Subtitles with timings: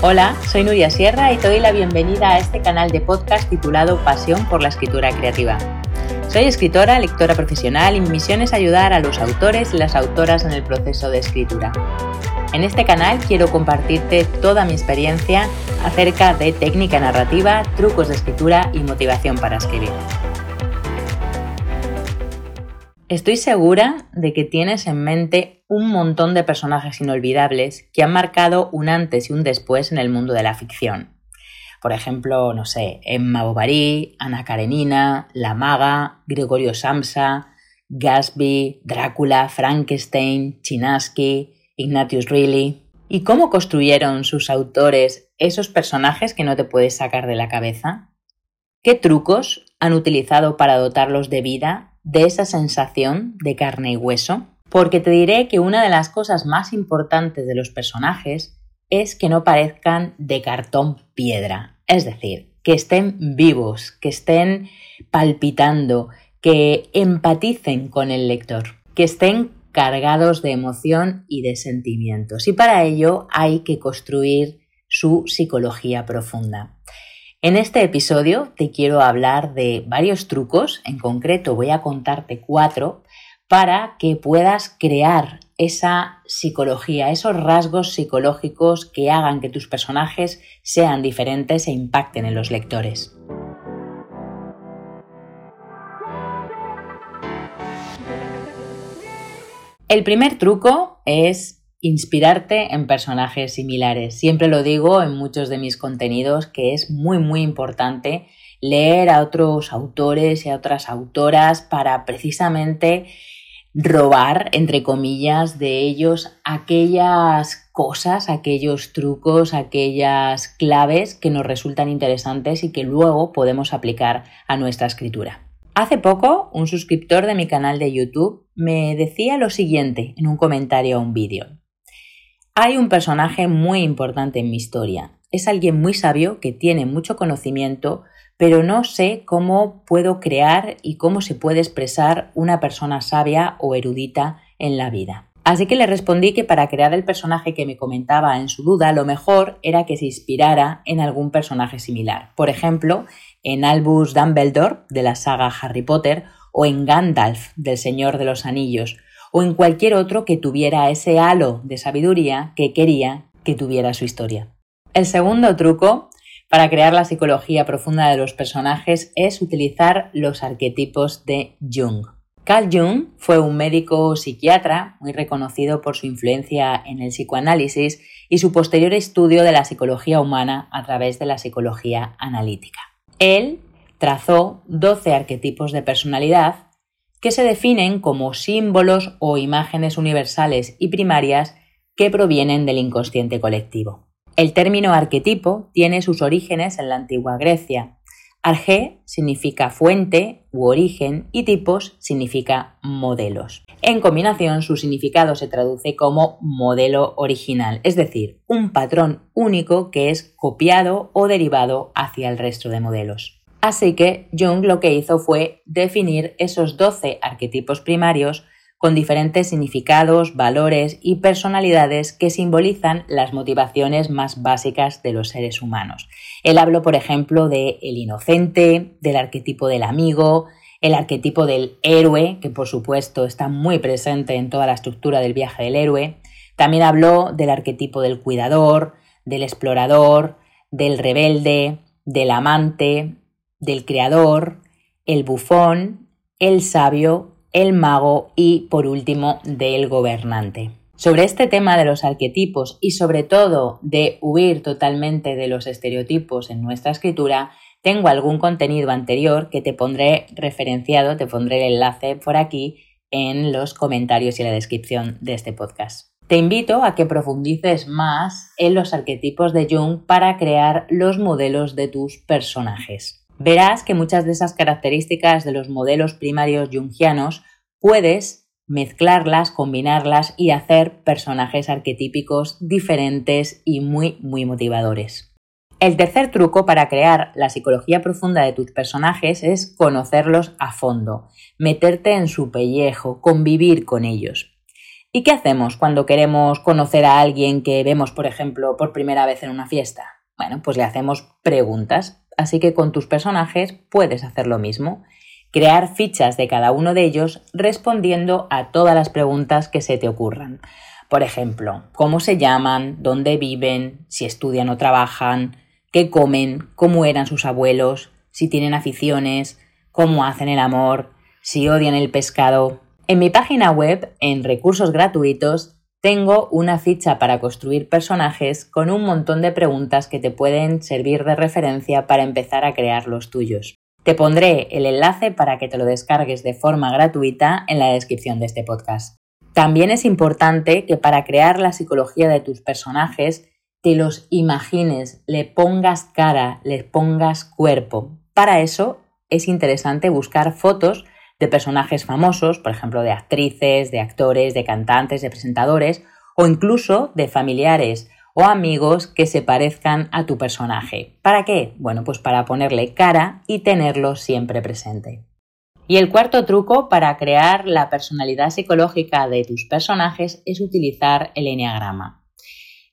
[0.00, 3.98] Hola, soy Nuria Sierra y te doy la bienvenida a este canal de podcast titulado
[4.04, 5.58] Pasión por la Escritura Creativa.
[6.28, 10.44] Soy escritora, lectora profesional y mi misión es ayudar a los autores y las autoras
[10.44, 11.72] en el proceso de escritura.
[12.52, 15.48] En este canal quiero compartirte toda mi experiencia
[15.84, 19.90] acerca de técnica narrativa, trucos de escritura y motivación para escribir.
[23.08, 28.68] Estoy segura de que tienes en mente un montón de personajes inolvidables que han marcado
[28.70, 31.16] un antes y un después en el mundo de la ficción.
[31.80, 37.54] Por ejemplo, no sé, Emma Bovary, Ana Karenina, La Maga, Gregorio Samsa,
[37.88, 42.90] Gatsby, Drácula, Frankenstein, Chinaski, Ignatius Reilly.
[43.08, 48.10] ¿Y cómo construyeron sus autores esos personajes que no te puedes sacar de la cabeza?
[48.82, 54.46] ¿Qué trucos han utilizado para dotarlos de vida de esa sensación de carne y hueso?
[54.70, 58.58] Porque te diré que una de las cosas más importantes de los personajes
[58.90, 64.68] es que no parezcan de cartón piedra, es decir, que estén vivos, que estén
[65.10, 66.08] palpitando,
[66.40, 68.64] que empaticen con el lector,
[68.94, 72.48] que estén cargados de emoción y de sentimientos.
[72.48, 76.78] Y para ello hay que construir su psicología profunda.
[77.40, 83.04] En este episodio te quiero hablar de varios trucos, en concreto voy a contarte cuatro,
[83.46, 91.00] para que puedas crear esa psicología, esos rasgos psicológicos que hagan que tus personajes sean
[91.00, 93.16] diferentes e impacten en los lectores.
[99.86, 104.18] El primer truco es inspirarte en personajes similares.
[104.18, 108.26] Siempre lo digo en muchos de mis contenidos que es muy muy importante
[108.60, 113.06] leer a otros autores y a otras autoras para precisamente
[113.74, 122.64] robar, entre comillas, de ellos aquellas cosas, aquellos trucos, aquellas claves que nos resultan interesantes
[122.64, 125.44] y que luego podemos aplicar a nuestra escritura.
[125.74, 130.36] Hace poco, un suscriptor de mi canal de YouTube me decía lo siguiente en un
[130.36, 131.46] comentario a un vídeo.
[132.60, 135.12] Hay un personaje muy importante en mi historia.
[135.30, 138.02] Es alguien muy sabio que tiene mucho conocimiento,
[138.36, 143.76] pero no sé cómo puedo crear y cómo se puede expresar una persona sabia o
[143.76, 145.28] erudita en la vida.
[145.44, 148.90] Así que le respondí que para crear el personaje que me comentaba en su duda,
[148.90, 152.32] lo mejor era que se inspirara en algún personaje similar.
[152.34, 153.06] Por ejemplo,
[153.44, 158.46] en Albus Dumbledore de la saga Harry Potter o en Gandalf del Señor de los
[158.46, 158.96] Anillos,
[159.32, 164.04] o en cualquier otro que tuviera ese halo de sabiduría que quería que tuviera su
[164.04, 164.54] historia.
[164.94, 166.10] El segundo truco
[166.48, 172.06] para crear la psicología profunda de los personajes es utilizar los arquetipos de Jung.
[172.44, 178.00] Carl Jung fue un médico psiquiatra muy reconocido por su influencia en el psicoanálisis
[178.30, 182.80] y su posterior estudio de la psicología humana a través de la psicología analítica.
[183.18, 183.60] Él
[183.98, 186.67] trazó 12 arquetipos de personalidad
[187.20, 191.56] que se definen como símbolos o imágenes universales y primarias
[191.96, 194.08] que provienen del inconsciente colectivo.
[194.36, 197.98] El término arquetipo tiene sus orígenes en la antigua Grecia.
[198.40, 203.64] Arge significa fuente u origen y tipos significa modelos.
[203.82, 210.10] En combinación, su significado se traduce como modelo original, es decir, un patrón único que
[210.10, 213.37] es copiado o derivado hacia el resto de modelos.
[213.60, 218.44] Así que Jung lo que hizo fue definir esos 12 arquetipos primarios
[218.78, 225.60] con diferentes significados, valores y personalidades que simbolizan las motivaciones más básicas de los seres
[225.60, 226.08] humanos.
[226.44, 230.46] Él habló, por ejemplo, de el inocente, del arquetipo del amigo,
[230.80, 235.34] el arquetipo del héroe, que por supuesto está muy presente en toda la estructura del
[235.34, 236.18] viaje del héroe.
[236.54, 238.94] También habló del arquetipo del cuidador,
[239.24, 240.36] del explorador,
[240.70, 243.16] del rebelde, del amante,
[243.60, 244.60] del creador,
[245.06, 246.08] el bufón,
[246.38, 250.70] el sabio, el mago y, por último, del gobernante.
[250.96, 256.50] Sobre este tema de los arquetipos y sobre todo de huir totalmente de los estereotipos
[256.50, 257.52] en nuestra escritura,
[257.82, 263.52] tengo algún contenido anterior que te pondré referenciado, te pondré el enlace por aquí en
[263.52, 266.08] los comentarios y la descripción de este podcast.
[266.26, 271.76] Te invito a que profundices más en los arquetipos de Jung para crear los modelos
[271.76, 277.42] de tus personajes verás que muchas de esas características de los modelos primarios jungianos
[277.80, 285.34] puedes mezclarlas, combinarlas y hacer personajes arquetípicos diferentes y muy, muy motivadores.
[285.80, 291.28] El tercer truco para crear la psicología profunda de tus personajes es conocerlos a fondo,
[291.56, 294.58] meterte en su pellejo, convivir con ellos.
[295.12, 299.42] ¿Y qué hacemos cuando queremos conocer a alguien que vemos, por ejemplo, por primera vez
[299.42, 300.02] en una fiesta?
[300.36, 302.26] Bueno, pues le hacemos preguntas.
[302.38, 305.02] Así que con tus personajes puedes hacer lo mismo.
[305.50, 310.08] Crear fichas de cada uno de ellos respondiendo a todas las preguntas que se te
[310.08, 310.60] ocurran.
[311.10, 315.56] Por ejemplo, cómo se llaman, dónde viven, si estudian o trabajan,
[315.90, 319.58] qué comen, cómo eran sus abuelos, si tienen aficiones,
[319.90, 321.10] cómo hacen el amor,
[321.42, 327.40] si odian el pescado, en mi página web, en recursos gratuitos, tengo una ficha para
[327.40, 332.64] construir personajes con un montón de preguntas que te pueden servir de referencia para empezar
[332.64, 333.74] a crear los tuyos.
[334.04, 338.38] Te pondré el enlace para que te lo descargues de forma gratuita en la descripción
[338.38, 339.18] de este podcast.
[339.54, 343.48] También es importante que para crear la psicología de tus personajes
[343.82, 348.18] te los imagines, le pongas cara, les pongas cuerpo.
[348.34, 349.00] Para eso
[349.30, 351.04] es interesante buscar fotos
[351.38, 356.02] de personajes famosos, por ejemplo, de actrices, de actores, de cantantes, de presentadores,
[356.36, 361.18] o incluso de familiares o amigos que se parezcan a tu personaje.
[361.22, 361.74] ¿Para qué?
[361.78, 365.24] Bueno, pues para ponerle cara y tenerlo siempre presente.
[365.88, 371.48] Y el cuarto truco para crear la personalidad psicológica de tus personajes es utilizar el
[371.48, 372.24] enneagrama.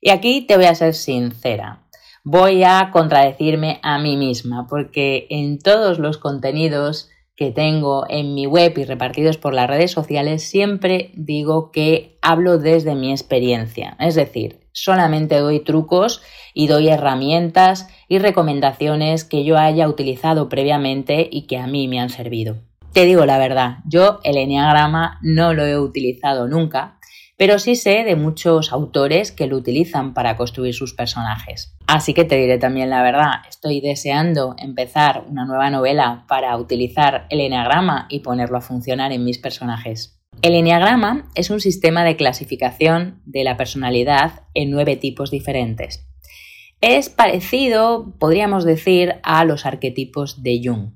[0.00, 1.86] Y aquí te voy a ser sincera.
[2.24, 8.46] Voy a contradecirme a mí misma porque en todos los contenidos que tengo en mi
[8.46, 13.96] web y repartidos por las redes sociales, siempre digo que hablo desde mi experiencia.
[14.00, 16.22] Es decir, solamente doy trucos
[16.54, 22.00] y doy herramientas y recomendaciones que yo haya utilizado previamente y que a mí me
[22.00, 22.56] han servido.
[22.92, 26.95] Te digo la verdad, yo el enneagrama no lo he utilizado nunca,
[27.36, 31.76] pero sí sé de muchos autores que lo utilizan para construir sus personajes.
[31.86, 37.26] Así que te diré también la verdad, estoy deseando empezar una nueva novela para utilizar
[37.30, 40.18] el enneagrama y ponerlo a funcionar en mis personajes.
[40.42, 46.06] El enneagrama es un sistema de clasificación de la personalidad en nueve tipos diferentes.
[46.82, 50.95] Es parecido, podríamos decir, a los arquetipos de Jung.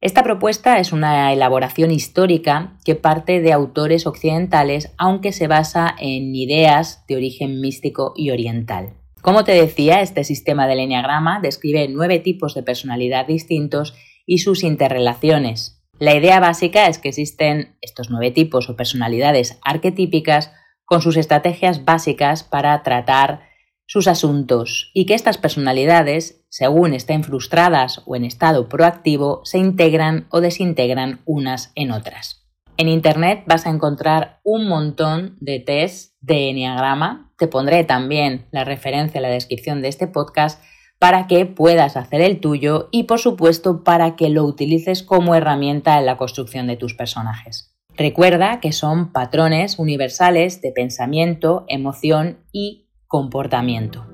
[0.00, 6.34] Esta propuesta es una elaboración histórica que parte de autores occidentales, aunque se basa en
[6.34, 8.94] ideas de origen místico y oriental.
[9.20, 13.94] Como te decía, este sistema del enneagrama describe nueve tipos de personalidad distintos
[14.24, 15.82] y sus interrelaciones.
[15.98, 20.50] La idea básica es que existen estos nueve tipos o personalidades arquetípicas
[20.86, 23.49] con sus estrategias básicas para tratar
[23.90, 30.28] sus asuntos y que estas personalidades, según estén frustradas o en estado proactivo, se integran
[30.30, 32.46] o desintegran unas en otras.
[32.76, 37.32] En Internet vas a encontrar un montón de tests de Enneagrama.
[37.36, 40.62] Te pondré también la referencia en la descripción de este podcast
[41.00, 45.98] para que puedas hacer el tuyo y por supuesto para que lo utilices como herramienta
[45.98, 47.74] en la construcción de tus personajes.
[47.96, 54.06] Recuerda que son patrones universales de pensamiento, emoción y comportamiento.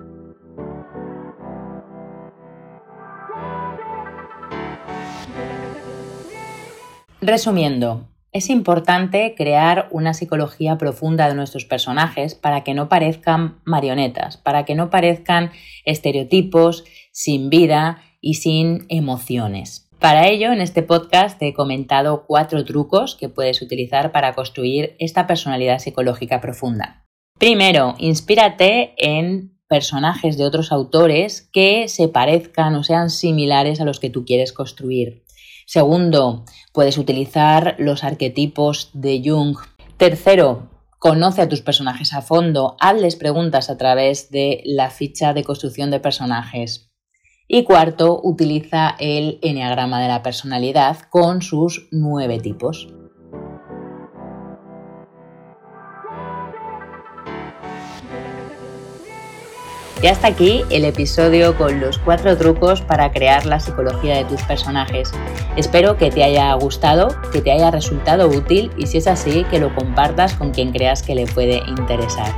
[7.21, 14.39] Resumiendo, es importante crear una psicología profunda de nuestros personajes para que no parezcan marionetas,
[14.39, 15.51] para que no parezcan
[15.85, 19.91] estereotipos sin vida y sin emociones.
[20.01, 24.97] Para ello, en este podcast te he comentado cuatro trucos que puedes utilizar para construir
[24.99, 27.06] esta personalidad psicológica profunda.
[27.39, 34.01] Primero, inspírate en personajes de otros autores que se parezcan o sean similares a los
[34.01, 35.25] que tú quieres construir.
[35.67, 39.59] Segundo, puedes utilizar los arquetipos de Jung.
[39.99, 45.45] Tercero, conoce a tus personajes a fondo, hazles preguntas a través de la ficha de
[45.45, 46.91] construcción de personajes.
[47.49, 52.89] Y cuarto, utiliza el enneagrama de la personalidad con sus nueve tipos.
[60.07, 64.41] Y hasta aquí el episodio con los cuatro trucos para crear la psicología de tus
[64.43, 65.11] personajes.
[65.57, 69.59] Espero que te haya gustado, que te haya resultado útil y si es así, que
[69.59, 72.33] lo compartas con quien creas que le puede interesar.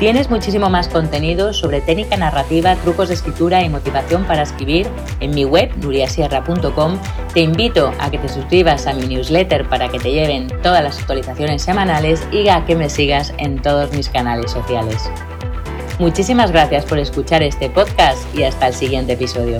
[0.00, 4.88] Tienes muchísimo más contenido sobre técnica narrativa, trucos de escritura y motivación para escribir
[5.20, 6.98] en mi web nuriasierra.com.
[7.32, 10.98] Te invito a que te suscribas a mi newsletter para que te lleven todas las
[10.98, 15.08] actualizaciones semanales y a que me sigas en todos mis canales sociales.
[15.98, 19.58] Muchísimas gracias por escuchar este podcast y hasta el siguiente episodio.